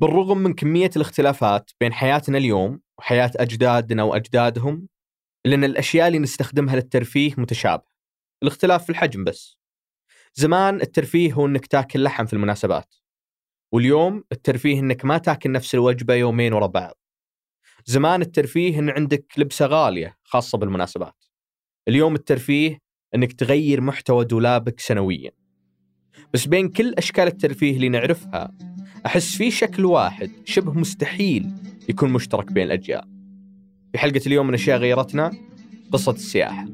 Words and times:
بالرغم 0.00 0.38
من 0.38 0.54
كمية 0.54 0.90
الاختلافات 0.96 1.70
بين 1.80 1.92
حياتنا 1.92 2.38
اليوم 2.38 2.80
وحياة 2.98 3.30
أجدادنا 3.36 4.02
وأجدادهم 4.02 4.88
إلا 5.46 5.54
أن 5.54 5.64
الأشياء 5.64 6.06
اللي 6.08 6.18
نستخدمها 6.18 6.76
للترفيه 6.76 7.34
متشابهة. 7.38 7.92
الاختلاف 8.42 8.84
في 8.84 8.90
الحجم 8.90 9.24
بس. 9.24 9.58
زمان 10.34 10.80
الترفيه 10.80 11.32
هو 11.32 11.46
أنك 11.46 11.66
تاكل 11.66 12.02
لحم 12.02 12.26
في 12.26 12.32
المناسبات 12.32 12.94
واليوم 13.72 14.24
الترفيه 14.32 14.80
أنك 14.80 15.04
ما 15.04 15.18
تاكل 15.18 15.52
نفس 15.52 15.74
الوجبة 15.74 16.14
يومين 16.14 16.52
ورا 16.52 16.66
بعض. 16.66 16.94
زمان 17.84 18.22
الترفيه 18.22 18.78
أن 18.78 18.90
عندك 18.90 19.32
لبسة 19.38 19.66
غالية 19.66 20.16
خاصة 20.24 20.58
بالمناسبات. 20.58 21.24
اليوم 21.88 22.14
الترفيه 22.14 22.78
أنك 23.14 23.32
تغير 23.32 23.80
محتوى 23.80 24.24
دولابك 24.24 24.80
سنويا. 24.80 25.30
بس 26.34 26.46
بين 26.46 26.68
كل 26.68 26.94
أشكال 26.94 27.26
الترفيه 27.26 27.76
اللي 27.76 27.88
نعرفها 27.88 28.52
أحس 29.06 29.36
في 29.36 29.50
شكل 29.50 29.84
واحد 29.84 30.30
شبه 30.44 30.72
مستحيل 30.72 31.50
يكون 31.88 32.10
مشترك 32.10 32.52
بين 32.52 32.66
الأجيال. 32.66 33.04
في 33.92 33.98
حلقة 33.98 34.20
اليوم 34.26 34.46
من 34.46 34.54
أشياء 34.54 34.78
غيرتنا 34.78 35.30
قصة 35.92 36.12
السياحة. 36.12 36.66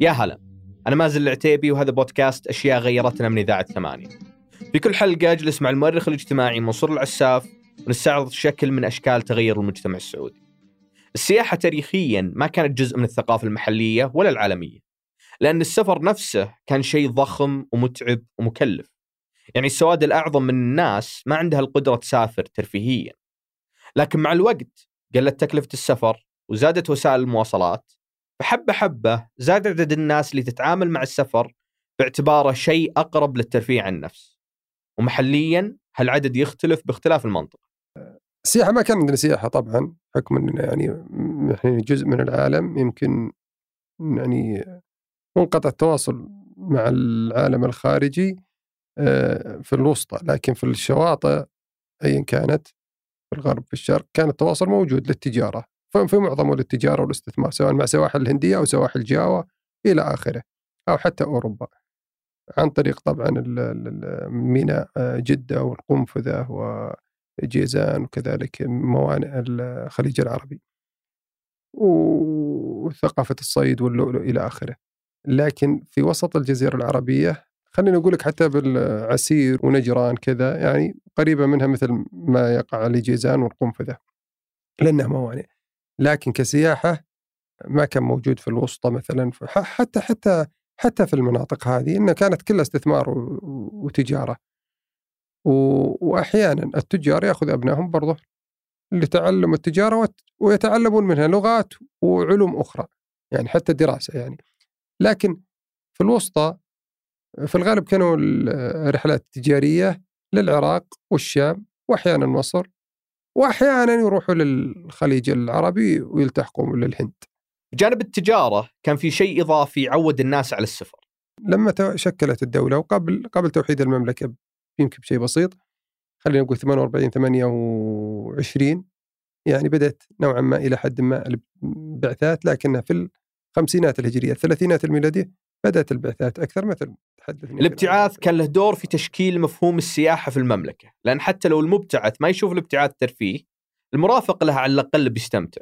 يا 0.00 0.10
هلا 0.10 0.38
أنا 0.86 0.96
مازن 0.96 1.22
العتيبي 1.22 1.70
وهذا 1.70 1.90
بودكاست 1.90 2.46
أشياء 2.46 2.78
غيرتنا 2.78 3.28
من 3.28 3.38
إذاعة 3.38 3.62
ثمانية. 3.62 4.08
في 4.72 4.78
كل 4.78 4.94
حلقة 4.94 5.32
أجلس 5.32 5.62
مع 5.62 5.70
المؤرخ 5.70 6.08
الاجتماعي 6.08 6.60
منصور 6.60 6.92
العساف 6.92 7.46
ونستعرض 7.86 8.30
شكل 8.30 8.72
من 8.72 8.84
أشكال 8.84 9.22
تغير 9.22 9.60
المجتمع 9.60 9.96
السعودي. 9.96 10.39
السياحة 11.14 11.56
تاريخيا 11.56 12.32
ما 12.36 12.46
كانت 12.46 12.78
جزء 12.78 12.98
من 12.98 13.04
الثقافة 13.04 13.46
المحلية 13.46 14.10
ولا 14.14 14.28
العالمية 14.28 14.90
لأن 15.40 15.60
السفر 15.60 16.02
نفسه 16.02 16.54
كان 16.66 16.82
شيء 16.82 17.10
ضخم 17.10 17.66
ومتعب 17.72 18.22
ومكلف. 18.38 18.90
يعني 19.54 19.66
السواد 19.66 20.02
الأعظم 20.02 20.42
من 20.42 20.54
الناس 20.54 21.22
ما 21.26 21.36
عندها 21.36 21.60
القدرة 21.60 21.96
تسافر 21.96 22.42
ترفيهيا. 22.44 23.12
لكن 23.96 24.20
مع 24.20 24.32
الوقت 24.32 24.88
قلت 25.14 25.40
تكلفة 25.40 25.68
السفر 25.72 26.26
وزادت 26.48 26.90
وسائل 26.90 27.20
المواصلات 27.20 27.92
فحبة 28.40 28.72
حبة 28.72 29.28
زاد 29.38 29.66
عدد 29.66 29.92
الناس 29.92 30.30
اللي 30.30 30.42
تتعامل 30.42 30.90
مع 30.90 31.02
السفر 31.02 31.52
باعتباره 31.98 32.52
شيء 32.52 32.92
أقرب 32.96 33.36
للترفيه 33.36 33.82
عن 33.82 33.94
النفس. 33.94 34.38
ومحليا 34.98 35.76
هالعدد 35.96 36.36
يختلف 36.36 36.82
باختلاف 36.84 37.24
المنطقة. 37.24 37.69
السياحة 38.44 38.72
ما 38.72 38.82
كان 38.82 38.98
عندنا 38.98 39.16
سياحة 39.16 39.48
طبعا 39.48 39.94
حكم 40.16 40.36
أننا 40.36 40.64
يعني 40.64 40.90
إحنا 41.54 41.78
جزء 41.78 42.06
من 42.06 42.20
العالم 42.20 42.78
يمكن 42.78 43.32
يعني 44.00 44.64
منقطع 45.36 45.68
التواصل 45.68 46.28
مع 46.56 46.88
العالم 46.88 47.64
الخارجي 47.64 48.36
آه، 48.98 49.60
في 49.62 49.72
الوسطى. 49.72 50.18
لكن 50.22 50.54
في 50.54 50.64
الشواطئ 50.64 51.44
أيا 52.04 52.24
كانت 52.24 52.68
في 53.30 53.38
الغرب 53.38 53.64
في 53.66 53.72
الشرق 53.72 54.06
كان 54.14 54.28
التواصل 54.28 54.66
موجود 54.66 55.08
للتجارة. 55.08 55.64
في 56.08 56.16
معظمه 56.16 56.56
للتجارة 56.56 57.02
والاستثمار 57.02 57.50
سواء 57.50 57.72
مع 57.72 57.86
سواحل 57.86 58.22
الهندية 58.22 58.56
أو 58.56 58.64
سواحل 58.64 59.04
جاوا 59.04 59.42
إلى 59.86 60.02
آخره 60.02 60.42
أو 60.88 60.98
حتى 60.98 61.24
أوروبا. 61.24 61.66
عن 62.58 62.70
طريق 62.70 63.00
طبعا 63.00 63.30
ميناء 64.28 64.90
آه، 64.96 65.18
جدة 65.18 65.62
والقنفذة 65.62 66.46
وجيزان 67.42 68.02
وكذلك 68.02 68.62
موانئ 68.62 69.28
الخليج 69.34 70.20
العربي 70.20 70.60
وثقافة 71.74 73.36
الصيد 73.40 73.80
واللؤلؤ 73.80 74.20
إلى 74.20 74.46
آخره. 74.46 74.76
لكن 75.26 75.84
في 75.90 76.02
وسط 76.02 76.36
الجزيرة 76.36 76.76
العربية 76.76 77.44
خلينا 77.72 77.98
نقول 77.98 78.12
لك 78.12 78.22
حتى 78.22 78.48
بالعسير 78.48 79.66
ونجران 79.66 80.16
كذا 80.16 80.60
يعني 80.60 81.00
قريبة 81.16 81.46
منها 81.46 81.66
مثل 81.66 82.04
ما 82.12 82.54
يقع 82.54 82.86
لجيزان 82.86 83.42
والقنفذة 83.42 83.96
لأنها 84.80 85.06
موانئ. 85.06 85.46
لكن 85.98 86.32
كسياحة 86.32 87.04
ما 87.68 87.84
كان 87.84 88.02
موجود 88.02 88.38
في 88.38 88.48
الوسطى 88.48 88.90
مثلا 88.90 89.30
حتى 89.46 90.00
حتى 90.00 90.46
حتى 90.80 91.06
في 91.06 91.14
المناطق 91.14 91.68
هذه 91.68 91.96
إنها 91.96 92.14
كانت 92.14 92.42
كلها 92.42 92.62
استثمار 92.62 93.10
وتجارة. 93.72 94.36
واحيانا 95.44 96.70
التجار 96.76 97.24
يأخذ 97.24 97.50
أبنائهم 97.50 97.90
برضه 97.90 98.16
لتعلم 98.92 99.54
التجارة 99.54 100.08
ويتعلمون 100.38 101.04
منها 101.04 101.28
لغات 101.28 101.74
وعلوم 102.02 102.56
أخرى 102.56 102.86
يعني 103.32 103.48
حتى 103.48 103.72
دراسه 103.72 104.18
يعني 104.18 104.36
لكن 105.00 105.40
في 105.92 106.04
الوسطى 106.04 106.56
في 107.46 107.54
الغالب 107.54 107.84
كانوا 107.84 108.16
الرحلات 108.88 109.20
التجارية 109.20 110.02
للعراق 110.32 110.84
والشام 111.10 111.66
واحيانا 111.88 112.26
مصر 112.26 112.66
واحيانا 113.36 113.92
يروحوا 113.92 114.34
للخليج 114.34 115.30
العربي 115.30 116.00
ويلتحقوا 116.00 116.76
للهند. 116.76 117.12
بجانب 117.74 118.00
التجارة 118.00 118.68
كان 118.82 118.96
في 118.96 119.10
شيء 119.10 119.42
إضافي 119.42 119.88
عود 119.88 120.20
الناس 120.20 120.54
على 120.54 120.62
السفر. 120.62 120.98
لما 121.48 121.96
شكلت 121.96 122.42
الدولة 122.42 122.78
وقبل 122.78 123.28
قبل 123.32 123.50
توحيد 123.50 123.80
المملكة 123.80 124.32
يمكن 124.80 124.98
بشيء 125.00 125.18
بسيط 125.18 125.56
خلينا 126.18 126.44
نقول 126.44 126.56
48 126.56 127.10
28 127.10 128.84
يعني 129.46 129.68
بدأت 129.68 130.02
نوعا 130.20 130.40
ما 130.40 130.56
إلى 130.56 130.76
حد 130.76 131.00
ما 131.00 131.24
البعثات 131.62 132.44
لكنها 132.44 132.80
في 132.80 133.08
الخمسينات 133.56 133.98
الهجرية 133.98 134.32
الثلاثينات 134.32 134.84
الميلادية 134.84 135.30
بدأت 135.64 135.92
البعثات 135.92 136.38
أكثر 136.38 136.64
مثل 136.64 136.94
تحدثني 137.18 137.60
الابتعاث 137.60 138.16
كان 138.16 138.36
له 138.36 138.46
دور 138.46 138.74
في 138.74 138.86
تشكيل 138.86 139.40
مفهوم 139.40 139.78
السياحة 139.78 140.30
في 140.30 140.36
المملكة 140.36 140.92
لأن 141.04 141.20
حتى 141.20 141.48
لو 141.48 141.60
المبتعث 141.60 142.14
ما 142.20 142.28
يشوف 142.28 142.52
الابتعاث 142.52 142.90
ترفيه 142.98 143.40
المرافق 143.94 144.44
له 144.44 144.52
على 144.52 144.72
الأقل 144.72 145.10
بيستمتع. 145.10 145.60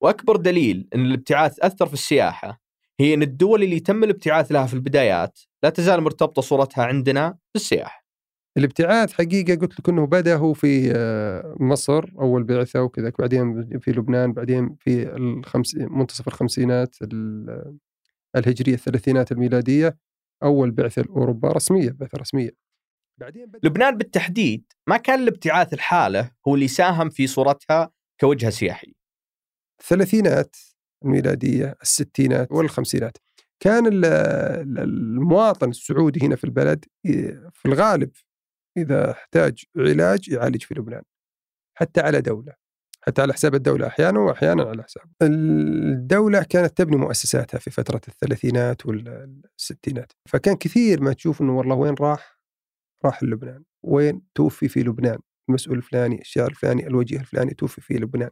وأكبر 0.00 0.36
دليل 0.36 0.88
إن 0.94 1.06
الابتعاث 1.06 1.60
أثر 1.60 1.86
في 1.86 1.94
السياحة 1.94 2.60
هي 3.00 3.14
إن 3.14 3.22
الدول 3.22 3.62
اللي 3.62 3.80
تم 3.80 4.04
الابتعاث 4.04 4.52
لها 4.52 4.66
في 4.66 4.74
البدايات 4.74 5.40
لا 5.62 5.70
تزال 5.70 6.00
مرتبطة 6.00 6.42
صورتها 6.42 6.84
عندنا 6.84 7.38
بالسياحه 7.54 8.05
الابتعاث 8.56 9.12
حقيقة 9.12 9.60
قلت 9.60 9.80
لك 9.80 9.88
إنه 9.88 10.06
بدأ 10.06 10.36
هو 10.36 10.52
في 10.52 10.92
آه، 10.96 11.56
مصر 11.60 12.04
أول 12.18 12.44
بعثة 12.44 12.82
وكذا 12.82 13.12
بعدين 13.18 13.78
في 13.78 13.90
لبنان 13.90 14.32
بعدين 14.32 14.76
في 14.80 15.16
الخمس 15.16 15.74
منتصف 15.76 16.28
الخمسينات 16.28 16.96
الهجرية 18.36 18.74
الثلاثينات 18.74 19.32
الميلادية 19.32 19.96
أول 20.42 20.70
بعثة 20.70 21.02
لأوروبا 21.02 21.52
رسمية 21.52 21.90
بعثة 21.90 22.18
رسمية. 22.18 22.50
بعدين 23.20 23.52
لبنان 23.62 23.96
بالتحديد 23.96 24.72
ما 24.86 24.96
كان 24.96 25.20
الابتعاث 25.20 25.72
الحالة 25.72 26.30
هو 26.48 26.54
اللي 26.54 26.68
ساهم 26.68 27.10
في 27.10 27.26
صورتها 27.26 27.90
كوجهه 28.20 28.50
سياحيه 28.50 28.92
الثلاثينات 29.80 30.56
الميلادية 31.04 31.74
الستينات 31.82 32.52
والخمسينات. 32.52 33.18
كان 33.60 33.86
المواطن 34.78 35.70
السعودي 35.70 36.26
هنا 36.26 36.36
في 36.36 36.44
البلد 36.44 36.84
في 37.52 37.66
الغالب 37.66 38.10
إذا 38.76 39.10
أحتاج 39.10 39.64
علاج 39.76 40.28
يعالج 40.28 40.62
في 40.62 40.74
لبنان 40.74 41.02
حتى 41.78 42.00
على 42.00 42.20
دولة 42.20 42.66
حتى 43.06 43.22
على 43.22 43.32
حساب 43.32 43.54
الدولة 43.54 43.86
أحيانا 43.86 44.20
وأحيانا 44.20 44.62
على 44.62 44.82
حساب. 44.82 45.04
الدولة 45.22 46.42
كانت 46.42 46.78
تبني 46.78 46.96
مؤسساتها 46.96 47.58
في 47.58 47.70
فترة 47.70 48.00
الثلاثينات 48.08 48.86
والستينات 48.86 50.12
فكان 50.28 50.56
كثير 50.56 51.02
ما 51.02 51.12
تشوف 51.12 51.42
أنه 51.42 51.56
والله 51.56 51.74
وين 51.74 51.94
راح؟ 52.00 52.38
راح 53.04 53.22
لبنان. 53.22 53.64
وين؟ 53.82 54.22
توفي 54.34 54.68
في 54.68 54.80
لبنان. 54.80 55.18
المسؤول 55.48 55.78
الفلاني 55.78 56.20
الشاعر 56.20 56.50
الفلاني 56.50 56.86
الوجيه 56.86 57.20
الفلاني 57.20 57.54
توفي 57.54 57.80
في 57.80 57.94
لبنان. 57.94 58.30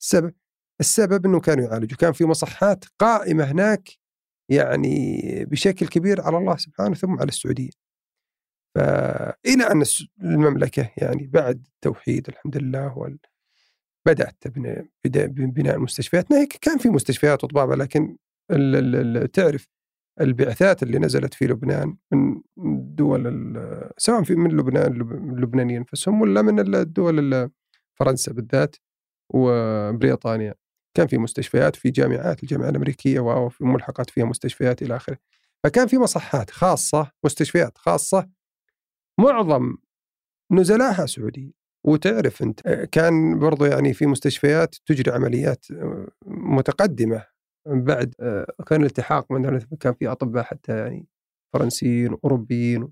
السبب 0.00 0.34
السبب 0.80 1.26
أنه 1.26 1.40
كانوا 1.40 1.64
يعالجوا. 1.64 1.98
كان 1.98 2.12
في 2.12 2.24
مصحات 2.24 2.84
قائمة 2.98 3.44
هناك 3.44 3.88
يعني 4.50 5.44
بشكل 5.44 5.86
كبير 5.88 6.20
على 6.22 6.38
الله 6.38 6.56
سبحانه 6.56 6.94
ثم 6.94 7.12
على 7.20 7.28
السعودية. 7.28 7.87
فإلى 8.78 9.64
أن 9.70 9.84
المملكة 10.22 10.90
يعني 10.96 11.26
بعد 11.26 11.66
التوحيد 11.74 12.28
الحمد 12.28 12.56
لله 12.56 12.98
وال 12.98 13.18
تبني 14.40 14.90
بناء 15.04 15.84
هيك 16.32 16.52
كان 16.60 16.78
في 16.78 16.88
مستشفيات 16.88 17.44
وطبابة 17.44 17.76
لكن 17.76 18.16
تعرف 19.32 19.68
البعثات 20.20 20.82
اللي 20.82 20.98
نزلت 20.98 21.34
في 21.34 21.46
لبنان 21.46 21.96
من 22.12 22.42
دول 22.94 23.56
سواء 23.96 24.22
في 24.22 24.34
من 24.34 24.50
لبنان 24.50 25.00
اللبنانيين 25.32 25.78
انفسهم 25.78 26.20
ولا 26.20 26.42
من 26.42 26.74
الدول 26.76 27.50
فرنسا 27.94 28.32
بالذات 28.32 28.76
وبريطانيا. 29.30 30.54
كان 30.94 31.06
في 31.06 31.18
مستشفيات 31.18 31.76
في 31.76 31.90
جامعات 31.90 32.42
الجامعة 32.42 32.68
الأمريكية 32.68 33.20
وفي 33.20 33.64
ملحقات 33.64 34.10
فيها 34.10 34.24
مستشفيات 34.24 34.82
إلى 34.82 34.96
آخره. 34.96 35.18
فكان 35.64 35.86
في 35.86 35.98
مصحات 35.98 36.50
خاصة 36.50 37.10
مستشفيات 37.24 37.78
خاصة 37.78 38.37
معظم 39.18 39.76
نزلاها 40.52 41.06
سعوديين 41.06 41.52
وتعرف 41.86 42.42
أنت 42.42 42.60
كان 42.92 43.38
برضو 43.38 43.64
يعني 43.64 43.94
في 43.94 44.06
مستشفيات 44.06 44.74
تجري 44.86 45.10
عمليات 45.10 45.66
متقدمة 46.26 47.26
بعد 47.66 48.14
كان 48.66 48.80
الالتحاق 48.80 49.32
مثلا 49.32 49.60
كان 49.80 49.94
في 49.94 50.08
أطباء 50.08 50.42
حتى 50.42 50.78
يعني 50.78 51.06
فرنسيين 51.54 52.12
واوروبيين 52.12 52.88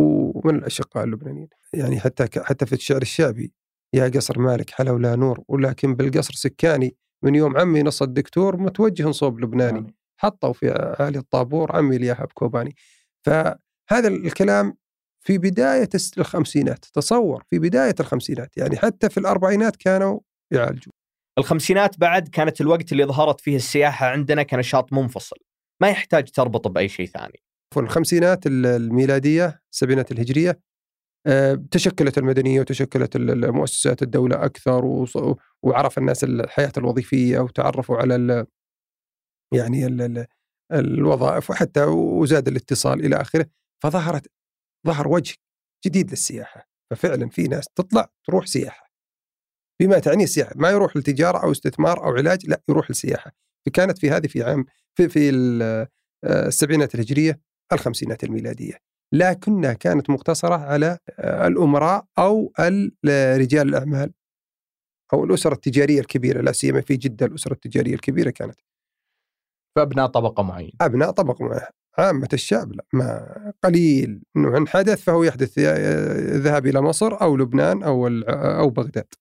ومن 0.00 0.54
الأشقاء 0.54 1.04
اللبنانيين. 1.04 1.48
يعني 1.74 2.00
حتى 2.00 2.40
حتى 2.42 2.66
في 2.66 2.72
الشعر 2.72 3.02
الشعبي 3.02 3.52
يا 3.94 4.08
قصر 4.08 4.38
مالك 4.38 4.70
حلا 4.70 4.90
ولا 4.90 5.16
نور. 5.16 5.42
ولكن 5.48 5.94
بالقصر 5.94 6.34
سكاني 6.34 6.96
من 7.24 7.34
يوم 7.34 7.56
عمي 7.56 7.82
نص 7.82 8.02
الدكتور 8.02 8.56
متوجه 8.56 9.10
صوب 9.10 9.40
لبناني. 9.40 9.94
حطوا 10.20 10.52
في 10.52 10.94
عالي 11.00 11.18
الطابور 11.18 11.76
عمي 11.76 11.96
الياهب 11.96 12.28
كوباني. 12.34 12.74
فهذا 13.26 14.08
الكلام 14.08 14.76
في 15.24 15.38
بداية 15.38 15.88
الخمسينات 16.18 16.84
تصور 16.84 17.44
في 17.50 17.58
بداية 17.58 17.94
الخمسينات 18.00 18.56
يعني 18.56 18.76
حتى 18.76 19.08
في 19.08 19.18
الأربعينات 19.18 19.76
كانوا 19.76 20.20
يعالجوا 20.52 20.92
الخمسينات 21.38 21.98
بعد 21.98 22.28
كانت 22.28 22.60
الوقت 22.60 22.92
اللي 22.92 23.04
ظهرت 23.04 23.40
فيه 23.40 23.56
السياحة 23.56 24.06
عندنا 24.06 24.42
كنشاط 24.42 24.92
منفصل 24.92 25.36
ما 25.82 25.88
يحتاج 25.88 26.30
تربطه 26.30 26.70
بأي 26.70 26.88
شيء 26.88 27.06
ثاني. 27.06 27.42
في 27.74 27.80
الخمسينات 27.80 28.46
الميلادية 28.46 29.60
السبعينات 29.72 30.12
الهجرية 30.12 30.60
آه، 31.26 31.64
تشكلت 31.70 32.18
المدنية 32.18 32.60
وتشكلت 32.60 33.16
مؤسسات 33.46 34.02
الدولة 34.02 34.44
أكثر 34.44 35.06
وعرف 35.62 35.98
الناس 35.98 36.24
الحياة 36.24 36.72
الوظيفية 36.76 37.38
وتعرفوا 37.38 37.96
على 37.96 38.46
يعني 39.54 39.86
الوظائف 40.72 41.50
وحتى 41.50 41.84
وزاد 41.84 42.48
الاتصال 42.48 43.06
إلى 43.06 43.16
آخره. 43.16 43.46
فظهرت 43.82 44.26
ظهر 44.86 45.08
وجه 45.08 45.34
جديد 45.86 46.10
للسياحة 46.10 46.68
ففعلا 46.90 47.28
في 47.28 47.42
ناس 47.42 47.66
تطلع 47.74 48.08
تروح 48.24 48.46
سياحة. 48.46 48.92
بما 49.82 49.98
تعنيه 49.98 50.24
السياحة 50.24 50.52
ما 50.56 50.70
يروح 50.70 50.96
لتجارة 50.96 51.38
أو 51.42 51.52
استثمار 51.52 52.04
أو 52.04 52.10
علاج 52.10 52.46
لا 52.46 52.62
يروح 52.68 52.90
للسياحة 52.90 53.32
فكانت 53.66 53.98
في 53.98 54.10
هذه 54.10 54.26
في 54.26 54.42
عام 54.42 54.66
في, 54.94 55.08
في 55.08 55.30
آه، 55.62 55.88
السبعينات 56.24 56.94
الهجرية 56.94 57.40
الخمسينات 57.72 58.24
الميلادية. 58.24 58.78
لكنها 59.14 59.72
كانت 59.72 60.10
مقتصرة 60.10 60.54
على 60.54 60.98
آه، 61.18 61.46
الأمراء 61.46 62.06
أو 62.18 62.52
رجال 63.36 63.68
الأعمال 63.68 64.12
أو 65.12 65.24
الأسر 65.24 65.52
التجارية 65.52 66.00
الكبيرة 66.00 66.40
لا 66.40 66.52
سيما 66.52 66.80
في 66.80 66.96
جدة 66.96 67.26
الأسرة 67.26 67.52
التجارية 67.52 67.94
الكبيرة 67.94 68.30
كانت. 68.30 68.60
فأبناء 69.76 70.06
طبقة 70.06 70.42
معينة. 70.42 70.72
أبناء 70.80 71.10
طبقة 71.10 71.44
معينة. 71.44 71.81
عامة 71.98 72.28
الشعب 72.32 72.72
لا 72.72 72.84
ما 72.92 73.52
قليل 73.64 74.22
إنه 74.36 74.54
عن 74.54 74.68
حدث 74.68 75.02
فهو 75.02 75.22
يحدث 75.22 75.54
الذهاب 75.58 76.66
إلى 76.66 76.80
مصر 76.80 77.20
أو 77.20 77.36
لبنان 77.36 77.82
أو 77.82 78.08
أو 78.28 78.70
بغداد 78.70 79.14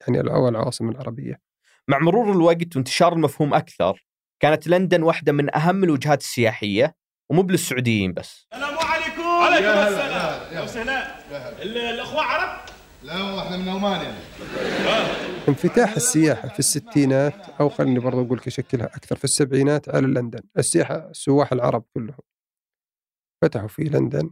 يعني 0.00 0.20
أو 0.20 0.48
العواصم 0.48 0.88
العربية. 0.88 1.40
مع 1.88 1.98
مرور 1.98 2.32
الوقت 2.32 2.76
وانتشار 2.76 3.12
المفهوم 3.12 3.54
أكثر 3.54 4.06
كانت 4.40 4.68
لندن 4.68 5.02
واحدة 5.02 5.32
من 5.32 5.56
أهم 5.56 5.84
الوجهات 5.84 6.20
السياحية 6.20 6.96
ومو 7.30 7.42
للسعوديين 7.42 8.12
بس. 8.12 8.48
السلام 8.52 8.78
عليكم. 8.78 9.22
عليكم 9.22 9.68
السلام. 9.68 10.64
وسهلا. 10.64 11.22
الأخوة 11.62 12.22
عرب؟ 12.22 12.63
لا 13.04 13.38
إحنا 13.42 13.56
من 13.56 13.68
عمان 13.68 14.00
يعني. 14.00 14.18
انفتاح 15.48 15.96
السياحة 15.96 16.48
في 16.48 16.58
الستينات 16.58 17.48
أو 17.60 17.68
خليني 17.68 17.98
برضو 17.98 18.22
أقول 18.22 18.38
لك 18.38 18.46
أشكلها 18.46 18.86
أكثر 18.86 19.16
في 19.16 19.24
السبعينات 19.24 19.88
على 19.88 20.06
لندن 20.06 20.40
السياحة 20.58 21.10
السواح 21.10 21.52
العرب 21.52 21.84
كلهم 21.94 22.18
فتحوا 23.42 23.68
في 23.68 23.82
لندن 23.84 24.30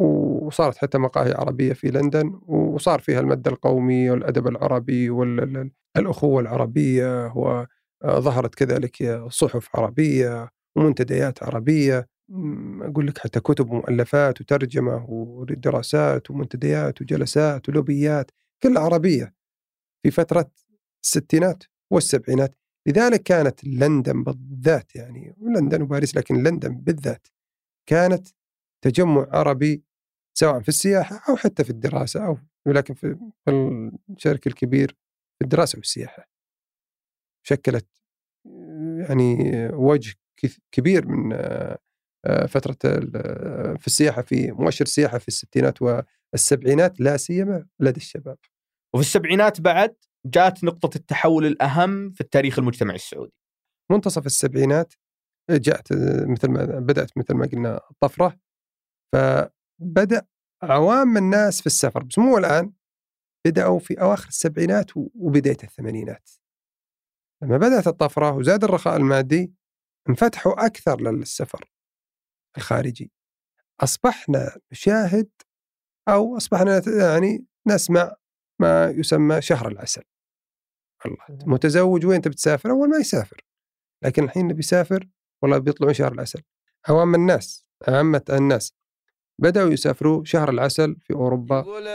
وصارت 0.00 0.76
حتى 0.76 0.98
مقاهي 0.98 1.32
عربية 1.32 1.72
في 1.72 1.88
لندن 1.88 2.40
وصار 2.46 3.00
فيها 3.00 3.20
المد 3.20 3.48
القومي 3.48 4.10
والأدب 4.10 4.46
العربي 4.46 5.10
والأخوة 5.10 6.40
العربية 6.40 7.32
وظهرت 7.36 8.54
كذلك 8.54 9.24
صحف 9.30 9.76
عربية 9.76 10.48
ومنتديات 10.76 11.42
عربية 11.42 12.06
أقول 12.30 13.06
لك 13.06 13.18
حتى 13.18 13.40
كتب 13.40 13.70
ومؤلفات 13.70 14.40
وترجمة 14.40 15.06
ودراسات 15.08 16.30
ومنتديات 16.30 17.02
وجلسات 17.02 17.68
ولوبيات 17.68 18.30
كلها 18.62 18.82
عربية 18.82 19.34
في 20.02 20.10
فترة 20.10 20.50
الستينات 21.04 21.64
والسبعينات. 21.90 22.54
لذلك 22.86 23.22
كانت 23.22 23.64
لندن 23.64 24.22
بالذات 24.22 24.96
يعني 24.96 25.36
لندن 25.40 25.82
وباريس 25.82 26.16
لكن 26.16 26.42
لندن 26.42 26.74
بالذات 26.74 27.26
كانت 27.88 28.28
تجمع 28.84 29.26
عربي 29.32 29.82
سواء 30.38 30.60
في 30.60 30.68
السياحة 30.68 31.22
أو 31.28 31.36
حتى 31.36 31.64
في 31.64 31.70
الدراسة 31.70 32.26
أو 32.26 32.38
ولكن 32.66 32.94
في 32.94 33.18
الشرك 34.08 34.46
الكبير 34.46 34.96
في 35.38 35.44
الدراسة 35.44 35.76
والسياحة. 35.76 36.28
شكلت 37.42 37.86
يعني 39.08 39.36
وجه 39.72 40.14
كبير 40.72 41.08
من 41.08 41.32
فترة 42.48 42.76
في 43.76 43.86
السياحة 43.86 44.22
في 44.22 44.52
مؤشر 44.52 44.84
السياحة 44.84 45.18
في 45.18 45.28
الستينات 45.28 45.78
والسبعينات 46.32 47.00
لا 47.00 47.16
سيما 47.16 47.66
لدى 47.80 47.96
الشباب. 47.96 48.38
وفي 48.94 49.04
السبعينات 49.04 49.60
بعد 49.60 49.96
جاءت 50.26 50.64
نقطة 50.64 50.96
التحول 50.96 51.46
الأهم 51.46 52.10
في 52.10 52.20
التاريخ 52.20 52.58
المجتمعي 52.58 52.96
السعودي. 52.96 53.32
منتصف 53.90 54.26
السبعينات 54.26 54.94
جاءت 55.50 55.92
مثل 56.28 56.48
ما 56.48 56.64
بدأت 56.64 57.18
مثل 57.18 57.34
ما 57.34 57.46
قلنا 57.46 57.80
الطفرة 57.90 58.38
فبدأ 59.14 60.26
عوام 60.62 61.16
الناس 61.16 61.60
في 61.60 61.66
السفر. 61.66 62.02
بس 62.02 62.18
مو 62.18 62.38
الآن 62.38 62.72
بدأوا 63.46 63.78
في 63.78 64.00
أواخر 64.00 64.28
السبعينات 64.28 64.90
وبداية 64.96 65.56
الثمانينات. 65.62 66.30
لما 67.42 67.56
بدأت 67.56 67.86
الطفرة 67.86 68.32
وزاد 68.32 68.64
الرخاء 68.64 68.96
المادي 68.96 69.52
انفتحوا 70.08 70.66
أكثر 70.66 71.00
للسفر. 71.00 71.64
الخارجي. 72.56 73.12
أصبحنا 73.80 74.58
نشاهد 74.72 75.28
أو 76.08 76.36
أصبحنا 76.36 76.82
يعني 76.86 77.44
نسمع 77.66 78.14
ما 78.58 78.90
يسمى 78.90 79.42
شهر 79.42 79.68
العسل. 79.68 80.02
الله 81.06 81.16
متزوج 81.30 82.06
وين 82.06 82.20
تبي 82.20 82.34
تسافر؟ 82.34 82.70
أول 82.70 82.88
ما 82.88 82.96
يسافر. 82.96 83.44
لكن 84.02 84.24
الحين 84.24 84.48
نبي 84.48 84.58
يسافر 84.58 85.08
والله 85.42 85.58
بيطلعون 85.58 85.94
شهر 85.94 86.12
العسل. 86.12 86.42
عوام 86.88 87.14
الناس 87.14 87.68
عامة 87.88 88.22
الناس. 88.30 88.72
بدأوا 89.38 89.70
يسافروا 89.70 90.24
شهر 90.24 90.50
العسل 90.50 90.96
في 91.00 91.14
أوروبا 91.14 91.58
يقول 91.58 91.86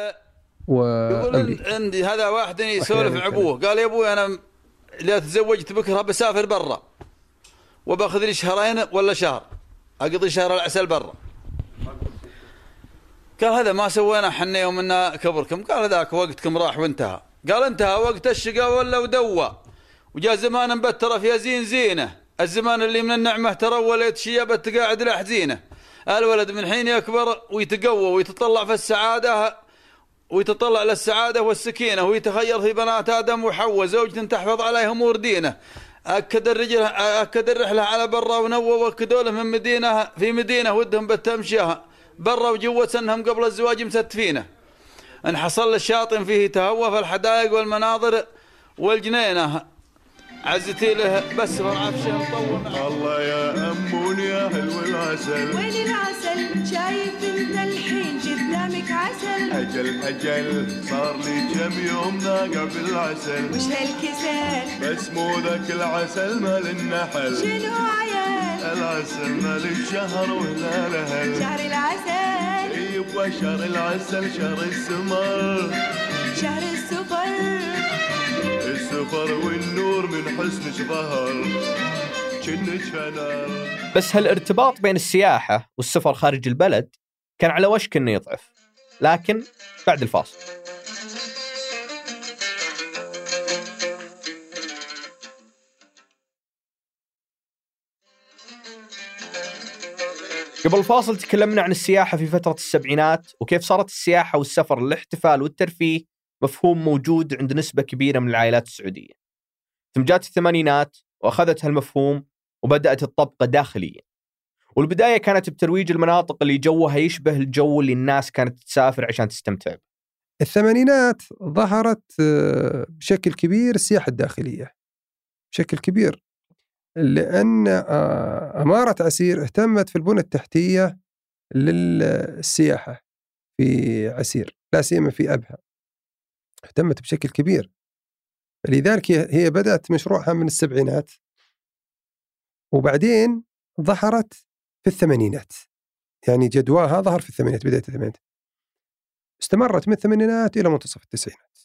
يقول 1.12 1.62
عندي 1.66 2.06
هذا 2.06 2.30
واحد 2.30 2.60
يسولف 2.60 3.14
مع 3.14 3.28
أبوه 3.28 3.60
قال 3.60 3.80
يا 3.80 3.86
أبوي 3.86 4.14
أنا 4.14 4.40
إذا 5.00 5.20
تزوجت 5.20 5.74
بكرة 5.74 6.02
بسافر 6.02 6.46
برا. 6.46 6.84
وبأخذ 7.86 8.20
لي 8.20 8.34
شهرين 8.34 8.88
ولا 8.92 9.14
شهر. 9.14 9.61
أقضي 10.02 10.30
شهر 10.30 10.56
العسل 10.56 10.86
برا. 10.86 11.14
قال 13.42 13.54
هذا 13.54 13.74
ما 13.74 13.90
سوينا 13.90 14.30
حنا 14.30 14.60
يوم 14.60 14.80
ان 14.80 15.16
كبركم. 15.16 15.64
قال 15.64 15.90
ذاك 15.90 16.14
وقتكم 16.14 16.58
راح 16.58 16.78
وانتهى. 16.78 17.22
قال 17.52 17.64
انتهى 17.64 17.96
وقت 17.96 18.28
الشقاء 18.28 18.78
ولا 18.78 18.98
ودوى 18.98 19.58
وجاء 20.16 20.36
زمان 20.36 20.78
مبتره 20.78 21.18
في 21.18 21.40
زين 21.40 21.66
زينة. 21.66 22.22
الزمان 22.42 22.82
اللي 22.82 23.02
من 23.02 23.12
النعمة 23.12 23.54
ترولت 23.54 24.18
شيبه 24.18 24.56
تقاعد 24.56 25.02
له 25.02 25.12
حزينه 25.12 25.60
الولد 26.08 26.52
من 26.52 26.68
حين 26.72 26.88
يكبر 26.88 27.42
ويتقوى 27.52 28.12
ويتطلع 28.12 28.66
في 28.66 28.74
السعادة 28.74 29.58
ويتطلع 30.30 30.84
للسعادة 30.84 31.42
والسكينة 31.42 32.04
ويتخير 32.04 32.62
في 32.62 32.74
بنات 32.74 33.10
آدم 33.10 33.44
وحواء 33.44 33.86
زوجة 33.86 34.20
تحفظ 34.20 34.62
عليه 34.62 34.92
امور 34.92 35.16
دينه 35.16 35.58
اكد 36.08 36.48
الرجل 36.48 36.82
اكد 36.82 37.50
الرحله 37.50 37.82
على 37.82 38.08
برا 38.08 38.38
ونوى 38.38 38.74
واكدوا 38.74 39.24
له 39.24 39.32
من 39.32 39.46
مدينه 39.46 40.04
في 40.20 40.32
مدينة 40.32 40.74
ودهم 40.74 41.08
بالتمشيه 41.08 41.82
برا 42.20 42.50
وجوا 42.50 42.86
سنهم 42.86 43.24
قبل 43.24 43.44
الزواج 43.44 43.84
مستفينه 43.84 44.46
إن 45.26 45.38
حصل 45.38 45.74
الشاطئ 45.74 46.26
فيه 46.26 46.48
تهوى 46.48 46.92
في 46.92 47.00
الحدائق 47.00 47.54
والمناظر 47.54 48.26
والجنينة. 48.78 49.66
عزتي 50.46 50.94
له 50.94 51.24
بس 51.38 51.50
فرعفشه 51.50 52.18
مطول. 52.18 52.76
الله 52.88 53.22
يا 53.22 53.72
أمون 53.72 54.20
يا 54.20 54.50
حلو 54.50 54.80
العسل 54.80 55.56
وين 55.56 55.88
العسل؟ 55.88 56.40
شايف 56.72 57.24
انت 57.24 57.56
الحين 57.68 58.20
قدامك 58.20 58.92
عسل 58.92 59.52
أجل 59.52 60.02
أجل 60.04 60.68
صار 60.90 61.18
لي 61.18 61.42
كم 61.54 61.86
يوم 61.88 62.18
ناقع 62.18 62.64
بالعسل. 62.64 63.44
وش 63.54 63.62
هالكسل 63.62 64.82
بس 64.82 65.10
مو 65.14 65.40
ذاك 65.40 65.72
العسل 65.72 66.40
مال 66.40 66.68
النحل. 66.68 67.38
شنو 67.38 67.74
عيال؟ 68.00 68.78
العسل 68.78 69.32
مال 69.44 69.66
الشهر 69.72 70.32
وهلال 70.32 71.40
شهر 71.40 71.60
العسل. 71.60 72.12
أيوه 72.76 73.30
شهر 73.42 73.64
العسل 73.64 74.34
شهر 74.38 74.60
السمر. 74.64 75.72
شهر 76.42 76.64
السفر 76.74 77.01
النفر 79.02 79.34
والنور 79.34 80.08
من 80.08 80.38
حسن 80.38 80.72
ظهر 80.88 81.44
بس 83.96 84.16
هالارتباط 84.16 84.82
بين 84.82 84.96
السياحة 84.96 85.72
والسفر 85.78 86.14
خارج 86.14 86.48
البلد 86.48 86.96
كان 87.40 87.52
على 87.52 87.68
وشك 87.68 87.98
إنه 87.98 88.12
يضعف. 88.12 88.52
لكن 89.02 89.44
بعد 89.88 90.02
الفاصل. 90.02 90.38
قبل 100.66 100.80
الفاصل 100.80 101.18
تكلمنا 101.18 101.62
عن 101.62 101.72
السياحة 101.72 102.18
في 102.18 102.28
فترة 102.28 102.54
السبعينات 102.54 103.32
وكيف 103.40 103.62
صارت 103.62 103.90
السياحة 103.90 104.38
والسفر 104.38 104.82
للاحتفال 104.82 105.42
والترفيه 105.42 106.11
مفهوم 106.42 106.84
موجود 106.84 107.34
عند 107.42 107.54
نسبة 107.54 107.82
كبيرة 107.82 108.20
من 108.20 108.30
العائلات 108.30 108.68
السعودية. 108.68 109.14
ثم 109.96 110.04
جات 110.04 110.26
الثمانينات 110.26 110.98
وأخذت 111.24 111.66
هالمفهوم 111.66 112.26
وبدأت 112.64 113.04
الطبقة 113.04 113.46
داخليا. 113.46 114.02
والبداية 114.76 115.18
كانت 115.18 115.50
بترويج 115.50 115.92
المناطق 115.92 116.38
اللي 116.42 116.58
جوها 116.58 116.98
يشبه 116.98 117.38
الجو 117.38 117.82
اللي 117.82 117.94
الناس 117.94 118.32
كانت 118.32 118.64
تسافر 118.64 119.06
عشان 119.06 119.28
تستمتع 119.28 119.72
به. 119.72 119.92
الثمانينات 120.42 121.22
ظهرت 121.44 122.04
آه، 122.20 122.86
بشكل 122.90 123.34
كبير 123.34 123.76
السياحة 123.76 124.10
الداخلية. 124.10 124.76
بشكل 125.54 125.78
كبير. 125.78 126.24
لأن 126.98 127.68
آه، 127.68 128.62
أمارة 128.62 128.96
عسير 129.04 129.44
اهتمت 129.44 129.90
في 129.90 129.96
البنى 129.96 130.20
التحتية 130.20 130.98
للسياحة 131.56 133.06
في 133.58 134.10
عسير 134.10 134.58
لا 134.74 134.82
سيما 134.82 135.10
في 135.10 135.34
أبها. 135.34 135.58
اهتمت 136.66 137.02
بشكل 137.02 137.30
كبير. 137.30 137.72
لذلك 138.70 139.12
هي 139.12 139.50
بدأت 139.50 139.92
مشروعها 139.92 140.34
من 140.34 140.48
السبعينات. 140.48 141.12
وبعدين 142.74 143.44
ظهرت 143.82 144.34
في 144.84 144.88
الثمانينات. 144.88 145.54
يعني 146.28 146.48
جدواها 146.48 147.02
ظهر 147.02 147.22
في 147.22 147.30
الثمانينات 147.30 147.68
بداية 147.68 147.80
الثمانينات. 147.80 148.18
استمرت 149.42 149.88
من 149.88 149.94
الثمانينات 149.94 150.58
إلى 150.58 150.70
منتصف 150.70 151.04
التسعينات. 151.04 151.58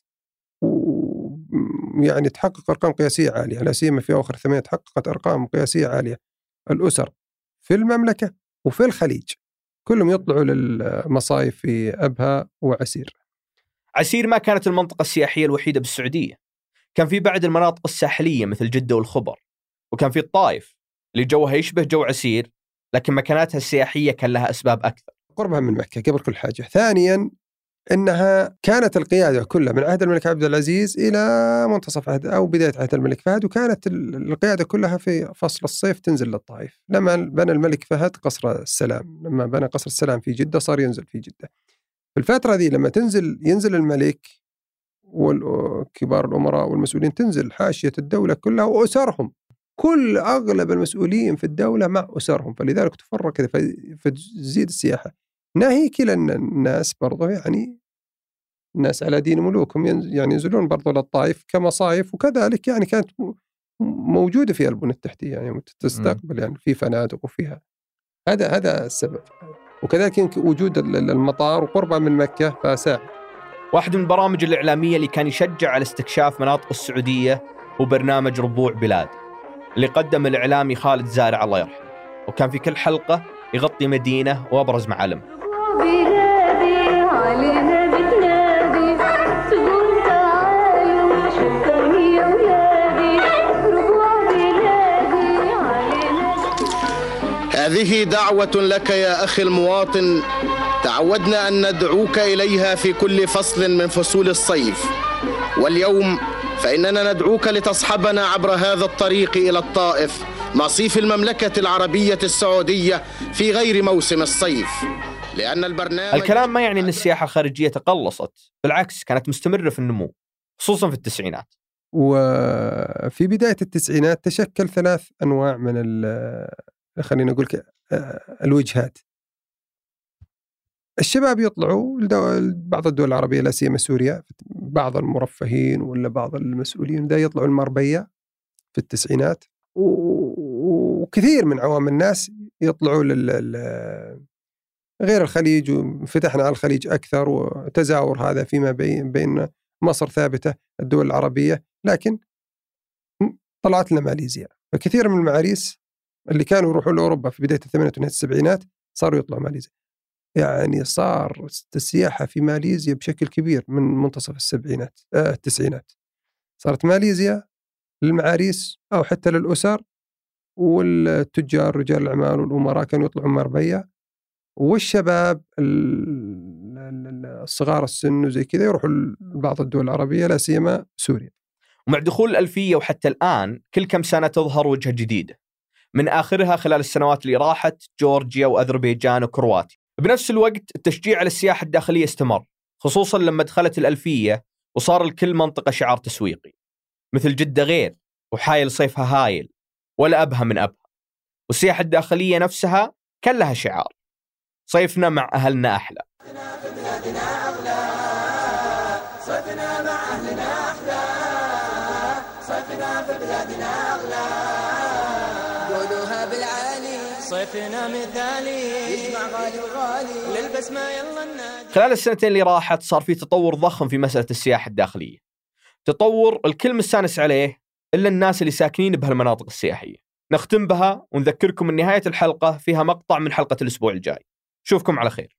ويعني 0.62 2.28
تحقق 2.28 2.70
أرقام 2.70 2.92
قياسية 2.92 3.30
عالية 3.30 3.58
لا 3.58 3.72
سيما 3.72 4.00
في 4.00 4.12
أواخر 4.12 4.34
الثمانينات 4.34 4.64
تحققت 4.64 5.08
أرقام 5.08 5.46
قياسية 5.46 5.86
عالية. 5.86 6.20
الأسر 6.70 7.10
في 7.66 7.74
المملكة 7.74 8.34
وفي 8.64 8.84
الخليج. 8.84 9.32
كلهم 9.88 10.10
يطلعوا 10.10 10.44
للمصايف 10.44 11.56
في 11.60 11.90
أبها 11.90 12.48
وعسير. 12.62 13.25
عسير 13.96 14.26
ما 14.26 14.38
كانت 14.38 14.66
المنطقة 14.66 15.02
السياحية 15.02 15.44
الوحيدة 15.46 15.80
بالسعودية. 15.80 16.34
كان 16.94 17.06
في 17.06 17.20
بعد 17.20 17.44
المناطق 17.44 17.80
الساحلية 17.84 18.46
مثل 18.46 18.70
جدة 18.70 18.96
والخبر 18.96 19.44
وكان 19.92 20.10
في 20.10 20.18
الطائف 20.18 20.74
اللي 21.14 21.26
جوها 21.26 21.54
يشبه 21.54 21.82
جو 21.82 22.04
عسير 22.04 22.50
لكن 22.94 23.12
مكاناتها 23.12 23.58
السياحية 23.58 24.12
كان 24.12 24.32
لها 24.32 24.50
أسباب 24.50 24.86
أكثر. 24.86 25.12
قربها 25.36 25.60
من 25.60 25.72
مكة 25.74 26.12
قبل 26.12 26.20
كل 26.20 26.36
حاجة. 26.36 26.62
ثانيا 26.62 27.30
إنها 27.92 28.56
كانت 28.62 28.96
القيادة 28.96 29.44
كلها 29.44 29.72
من 29.72 29.84
عهد 29.84 30.02
الملك 30.02 30.26
عبد 30.26 30.44
العزيز 30.44 30.98
إلى 30.98 31.18
منتصف 31.68 32.08
عهد 32.08 32.26
أو 32.26 32.46
بداية 32.46 32.72
عهد 32.76 32.94
الملك 32.94 33.20
فهد 33.20 33.44
وكانت 33.44 33.86
ال- 33.86 34.32
القيادة 34.32 34.64
كلها 34.64 34.96
في 34.98 35.32
فصل 35.34 35.60
الصيف 35.64 36.00
تنزل 36.00 36.28
للطائف. 36.28 36.78
لما 36.88 37.16
بنى 37.16 37.52
الملك 37.52 37.84
فهد 37.84 38.16
قصر 38.16 38.52
السلام 38.62 39.20
لما 39.24 39.46
بنى 39.46 39.66
قصر 39.66 39.86
السلام 39.86 40.20
في 40.20 40.32
جدة 40.32 40.58
صار 40.58 40.80
ينزل 40.80 41.06
في 41.06 41.18
جدة. 41.18 41.50
في 42.16 42.20
الفترة 42.20 42.54
ذي 42.54 42.68
لما 42.68 42.88
تنزل 42.88 43.38
ينزل 43.42 43.74
الملك 43.74 44.26
وكبار 45.04 46.28
الأمراء 46.28 46.68
والمسؤولين 46.68 47.14
تنزل 47.14 47.52
حاشية 47.52 47.92
الدولة 47.98 48.34
كلها 48.34 48.64
وأسرهم. 48.64 49.32
كل 49.80 50.18
أغلب 50.18 50.70
المسؤولين 50.70 51.36
في 51.36 51.44
الدولة 51.44 51.86
مع 51.86 52.08
أسرهم 52.10 52.54
فلذلك 52.54 52.96
تفرق 52.96 53.32
كذا 53.32 53.48
فتزيد 53.98 54.68
السياحة. 54.68 55.14
ناهيك 55.56 56.00
لأن 56.00 56.30
الناس 56.30 56.94
برضه 57.00 57.30
يعني 57.30 57.78
الناس 58.76 59.02
على 59.02 59.20
دين 59.20 59.40
ملوكهم 59.40 59.86
يعني 59.86 60.16
ينزلون 60.16 60.68
برضه 60.68 60.92
للطائف 60.92 61.44
كمصايف 61.48 62.14
وكذلك 62.14 62.68
يعني 62.68 62.86
كانت 62.86 63.10
م- 63.20 63.32
موجودة 64.12 64.52
في 64.52 64.68
البنى 64.68 64.92
التحتية 64.92 65.34
يعني 65.36 65.62
تستقبل 65.80 66.38
يعني 66.38 66.54
في 66.58 66.74
فنادق 66.74 67.24
وفيها. 67.24 67.60
هذا 68.28 68.48
هذا 68.48 68.86
السبب. 68.86 69.20
وكذلك 69.82 70.18
يمكن 70.18 70.40
وجود 70.40 70.78
ال- 70.78 70.96
ال- 70.96 71.10
المطار 71.10 71.64
وقربه 71.64 71.98
من 71.98 72.16
مكه 72.16 72.54
فساعد 72.62 73.00
واحد 73.72 73.96
من 73.96 74.02
البرامج 74.02 74.44
الإعلامية 74.44 74.96
اللي 74.96 75.06
كان 75.06 75.26
يشجع 75.26 75.70
على 75.70 75.82
استكشاف 75.82 76.40
مناطق 76.40 76.66
السعودية 76.70 77.42
هو 77.80 77.84
برنامج 77.84 78.40
ربوع 78.40 78.72
بلاد 78.72 79.08
اللي 79.76 79.86
قدم 79.86 80.26
الإعلامي 80.26 80.74
خالد 80.74 81.06
زارع 81.06 81.44
الله 81.44 81.58
يرحمه. 81.58 81.74
وكان 82.28 82.50
في 82.50 82.58
كل 82.58 82.76
حلقة 82.76 83.22
يغطي 83.54 83.86
مدينة 83.86 84.42
وأبرز 84.52 84.88
معالمها 84.88 85.24
هذه 97.66 98.02
دعوة 98.04 98.50
لك 98.54 98.90
يا 98.90 99.24
أخي 99.24 99.42
المواطن. 99.42 100.22
تعودنا 100.84 101.48
أن 101.48 101.68
ندعوك 101.70 102.18
إليها 102.18 102.74
في 102.74 102.92
كل 102.92 103.28
فصل 103.28 103.70
من 103.70 103.86
فصول 103.86 104.28
الصيف. 104.28 104.84
واليوم 105.58 106.18
فإننا 106.58 107.12
ندعوك 107.12 107.48
لتصحبنا 107.48 108.26
عبر 108.26 108.50
هذا 108.50 108.84
الطريق 108.84 109.36
إلى 109.36 109.58
الطائف 109.58 110.24
مصيف 110.54 110.98
المملكة 110.98 111.60
العربية 111.60 112.18
السعودية 112.22 113.02
في 113.32 113.52
غير 113.52 113.82
موسم 113.82 114.22
الصيف. 114.22 114.68
لأن 115.36 115.64
البرنامج 115.64 116.20
الكلام 116.20 116.52
ما 116.52 116.60
يعني 116.62 116.80
أن 116.80 116.88
السياحة 116.88 117.24
الخارجية 117.24 117.68
تقلصت 117.68 118.52
بالعكس 118.64 119.04
كانت 119.04 119.28
مستمرة 119.28 119.70
في 119.70 119.78
النمو 119.78 120.12
خصوصا 120.60 120.88
في 120.88 120.94
التسعينات. 120.94 121.54
وفي 121.94 123.26
بداية 123.26 123.56
التسعينات 123.62 124.24
تشكل 124.24 124.68
ثلاث 124.68 125.02
أنواع 125.22 125.56
من 125.56 125.74
ال- 125.76 126.48
خلينا 127.00 127.32
نقول 127.32 127.46
آه، 127.92 128.36
الوجهات. 128.44 128.98
الشباب 130.98 131.40
يطلعوا 131.40 132.00
بعض 132.56 132.86
الدول 132.86 133.08
العربية 133.08 133.40
لا 133.40 133.50
سيما 133.50 133.78
سوريا 133.78 134.22
بعض 134.50 134.96
المرفهين 134.96 135.80
ولا 135.80 136.08
بعض 136.08 136.34
المسؤولين 136.34 137.06
ده 137.06 137.16
يطلعوا 137.16 137.46
المربية 137.46 138.10
في 138.72 138.78
التسعينات. 138.78 139.44
وكثير 139.74 141.44
من 141.44 141.60
عوام 141.60 141.88
الناس 141.88 142.30
يطلعوا 142.60 143.04
لل 143.04 144.26
غير 145.02 145.22
الخليج 145.22 145.70
وفتحنا 145.70 146.42
على 146.42 146.50
الخليج 146.50 146.86
أكثر 146.86 147.28
وتزاور 147.28 148.30
هذا 148.30 148.44
فيما 148.44 148.70
بين 149.02 149.48
مصر 149.82 150.08
ثابتة 150.08 150.54
الدول 150.80 151.06
العربية. 151.06 151.64
لكن 151.84 152.18
طلعت 153.64 153.92
لنا 153.92 154.00
ماليزيا 154.00 154.48
فكثير 154.72 155.08
من 155.08 155.18
المعاريس 155.18 155.80
اللي 156.30 156.44
كانوا 156.44 156.70
يروحوا 156.70 156.92
لأوروبا 156.92 157.30
في 157.30 157.42
بداية 157.42 157.60
الثمانينات 157.66 157.98
ونهاية 157.98 158.10
السبعينات 158.10 158.64
صاروا 158.94 159.18
يطلعوا 159.18 159.42
ماليزيا. 159.42 159.70
يعني 160.36 160.84
صار 160.84 161.46
السياحة 161.76 162.26
في 162.26 162.40
ماليزيا 162.40 162.94
بشكل 162.94 163.26
كبير 163.26 163.64
من 163.68 163.82
منتصف 163.82 164.36
السبعينات 164.36 165.00
آه 165.14 165.30
التسعينات. 165.30 165.92
صارت 166.62 166.84
ماليزيا 166.84 167.42
للمعاريس 168.02 168.78
أو 168.92 169.04
حتى 169.04 169.30
للأسر 169.30 169.82
والتجار 170.58 171.76
رجال 171.76 172.02
الأعمال 172.02 172.40
والأمراء 172.40 172.84
كانوا 172.84 173.06
يطلعوا 173.06 173.28
مربيه 173.28 173.88
والشباب 174.58 175.42
ال- 175.58 176.78
ال- 176.78 177.06
ال- 177.06 177.26
الصغار 177.42 177.84
السن 177.84 178.24
وزي 178.24 178.44
كذا 178.44 178.64
يروحوا 178.64 178.90
لبعض 179.20 179.60
الدول 179.60 179.84
العربية 179.84 180.26
لا 180.26 180.36
سيما 180.38 180.84
سوريا. 180.96 181.30
ومع 181.88 181.98
دخول 181.98 182.30
الألفية 182.30 182.76
وحتى 182.76 183.08
الآن 183.08 183.60
كل 183.74 183.84
كم 183.86 184.02
سنة 184.02 184.26
تظهر 184.26 184.66
وجهة 184.66 184.90
جديدة 184.92 185.40
من 185.94 186.08
آخرها 186.08 186.56
خلال 186.56 186.80
السنوات 186.80 187.26
اللي 187.26 187.36
راحت 187.36 187.82
جورجيا 188.00 188.46
وأذربيجان 188.46 189.24
وكرواتيا. 189.24 189.78
بنفس 190.00 190.30
الوقت 190.30 190.76
التشجيع 190.76 191.18
على 191.18 191.26
السياحة 191.26 191.64
الداخلية 191.64 192.04
استمر 192.04 192.44
خصوصا 192.82 193.18
لما 193.18 193.42
دخلت 193.42 193.78
الألفية 193.78 194.44
وصار 194.76 195.04
لكل 195.04 195.34
منطقة 195.34 195.70
شعار 195.70 195.96
تسويقي. 195.96 196.52
مثل 197.14 197.36
جدة 197.36 197.62
غير 197.62 197.96
وحايل 198.32 198.70
صيفها 198.70 199.04
هايل 199.04 199.48
ولا 199.98 200.22
أبها 200.22 200.44
من 200.44 200.58
أبها. 200.58 200.86
والسياحة 201.48 201.80
الداخلية 201.80 202.38
نفسها 202.38 202.92
كان 203.22 203.38
لها 203.38 203.54
شعار. 203.54 203.92
صيفنا 204.66 205.08
مع 205.08 205.30
أهلنا 205.34 205.76
أحلى. 205.76 206.00
قولوها 206.26 206.56
بالعالي 213.44 214.85
صيفنا 217.30 217.88
مثالي. 217.88 218.60
يجمع 218.92 219.20
غالي 219.20 219.58
وغالي. 219.58 220.40
للبس 220.40 220.70
ما 220.70 220.90
يلا 220.90 221.22
النادي. 221.22 221.72
خلال 221.74 221.92
السنتين 221.92 222.28
اللي 222.28 222.42
راحت 222.42 222.82
صار 222.82 223.00
في 223.00 223.14
تطور 223.14 223.54
ضخم 223.54 223.88
في 223.88 223.98
مسألة 223.98 224.26
السياحة 224.30 224.68
الداخلية. 224.68 225.18
تطور 225.84 226.40
الكل 226.44 226.74
مستانس 226.74 227.18
عليه 227.18 227.60
إلا 227.94 228.08
الناس 228.08 228.42
اللي 228.42 228.50
ساكنين 228.50 228.92
بهالمناطق 228.92 229.46
السياحية. 229.46 229.96
نختم 230.32 230.66
بها 230.66 231.06
ونذكركم 231.12 231.68
إن 231.68 231.76
نهاية 231.76 232.02
الحلقة 232.06 232.52
فيها 232.52 232.82
مقطع 232.82 233.18
من 233.18 233.32
حلقة 233.32 233.56
الأسبوع 233.62 233.92
الجاي. 233.92 234.26
شوفكم 234.64 234.98
على 234.98 235.10
خير. 235.10 235.36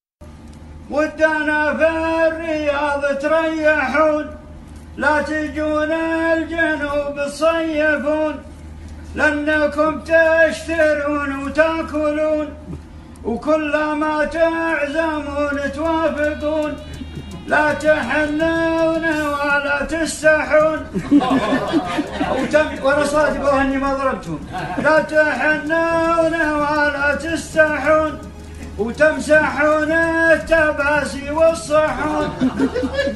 ودنا 0.89 1.77
في 1.77 1.87
الرياض 2.27 3.17
تريحون 3.17 4.37
لا 4.97 5.21
تجون 5.21 5.91
الجنوب 5.91 7.27
تصيفون 7.27 8.43
لأنكم 9.17 9.93
تشترون 10.09 11.31
وتأكلون 11.43 12.47
وكلما 13.25 14.15
تعزمون 14.25 15.57
توافقون. 15.75 16.73
لا 17.47 17.73
تحنون 17.73 19.05
ولا 19.33 19.77
تستحون. 19.91 20.79
وتم 22.37 22.67
وأنا 22.83 23.05
صادق 23.05 23.53
إني 23.53 23.77
ما 23.77 23.91
ضربتهم. 23.93 24.39
لا 24.85 24.97
تحنون 25.13 26.35
ولا 26.61 27.09
تستحون. 27.23 28.13
وتمسحون 28.77 29.91
التباسي 30.35 31.31
والصحون. 31.37 32.27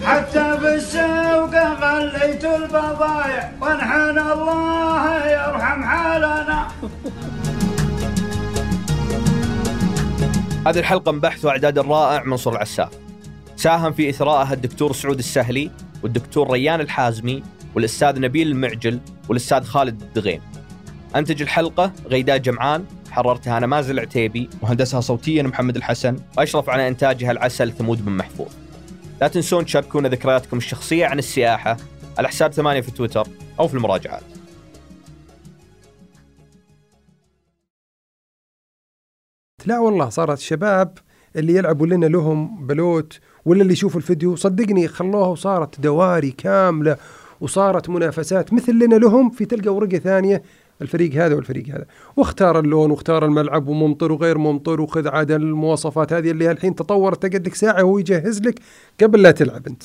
حتى 0.08 0.48
بالسوق 0.62 1.54
غليتوا 1.82 2.58
البضايع. 2.58 3.44
وانحن 3.62 4.18
الله 4.34 4.81
يرحم 5.32 5.84
حالنا. 5.84 6.68
هذه 10.68 10.80
الحلقة 10.80 11.12
من 11.12 11.20
بحث 11.20 11.46
وإعداد 11.46 11.80
الرائع 11.80 12.24
منصور 12.24 12.54
العساف 12.54 12.90
ساهم 13.56 13.94
في 13.94 14.10
إثرائها 14.10 14.54
الدكتور 14.54 14.94
سعود 14.94 15.20
السهلي 15.20 15.72
والدكتور 16.04 16.52
ريان 16.52 16.82
الحازمي 16.82 17.44
والأستاذ 17.76 18.20
نبيل 18.20 18.48
المعجل 18.48 19.00
والأستاذ 19.30 19.64
خالد 19.64 20.02
الدغيم. 20.02 20.42
أنتج 21.16 21.42
الحلقة 21.42 21.92
غيداء 22.08 22.38
جمعان 22.38 22.86
حررتها 23.12 23.58
أنا 23.58 23.68
مازن 23.68 23.92
العتيبي 23.92 24.50
وهندسها 24.62 25.02
صوتيا 25.02 25.44
محمد 25.44 25.76
الحسن 25.76 26.16
وأشرف 26.38 26.70
على 26.70 26.88
إنتاجها 26.88 27.32
العسل 27.32 27.72
ثمود 27.72 28.06
بن 28.06 28.12
محفوظ. 28.12 28.48
لا 29.22 29.28
تنسون 29.28 29.66
تشاركونا 29.66 30.10
ذكرياتكم 30.10 30.58
الشخصية 30.58 31.06
عن 31.06 31.20
السياحة 31.20 31.78
على 32.18 32.28
حساب 32.28 32.54
ثمانية 32.54 32.82
في 32.82 32.92
تويتر 32.92 33.28
أو 33.60 33.68
في 33.68 33.74
المراجعات. 33.74 34.24
لا 39.68 39.80
والله 39.80 40.10
صارت 40.10 40.38
الشباب 40.38 40.98
اللي 41.36 41.56
يلعبوا 41.56 41.88
لنا 41.88 42.06
لهم 42.06 42.68
بلوت 42.68 43.20
ولا 43.46 43.62
اللي 43.62 43.74
يشوفوا 43.74 44.00
الفيديو. 44.00 44.36
صدقني 44.36 44.88
خلوها 44.88 45.28
وصارت 45.28 45.80
دواري 45.80 46.32
كاملة 46.32 46.98
وصارت 47.42 47.90
منافسات 47.90 48.54
مثل 48.54 48.74
لنا 48.74 48.96
لهم 48.96 49.30
في 49.30 49.46
تلقى 49.46 49.76
ورقة 49.76 49.98
ثانية 49.98 50.44
الفريق 50.82 51.14
هذا 51.14 51.36
والفريق 51.36 51.68
هذا. 51.68 51.86
واختار 52.18 52.60
اللون 52.60 52.92
واختار 52.92 53.26
الملعب 53.26 53.68
وممطر 53.68 54.12
وغير 54.12 54.38
ممطر 54.38 54.82
وخذ 54.82 55.08
عاد 55.08 55.32
المواصفات 55.32 56.14
هذه 56.14 56.32
اللي 56.32 56.52
الحين 56.52 56.76
تطورت. 56.76 57.26
تقعد 57.26 57.48
لك 57.48 57.56
ساعة 57.56 57.84
وهو 57.84 58.00
يجهز 58.00 58.42
لك 58.42 58.60
قبل 59.02 59.22
لا 59.22 59.32
تلعب 59.32 59.68
أنت. 59.68 59.84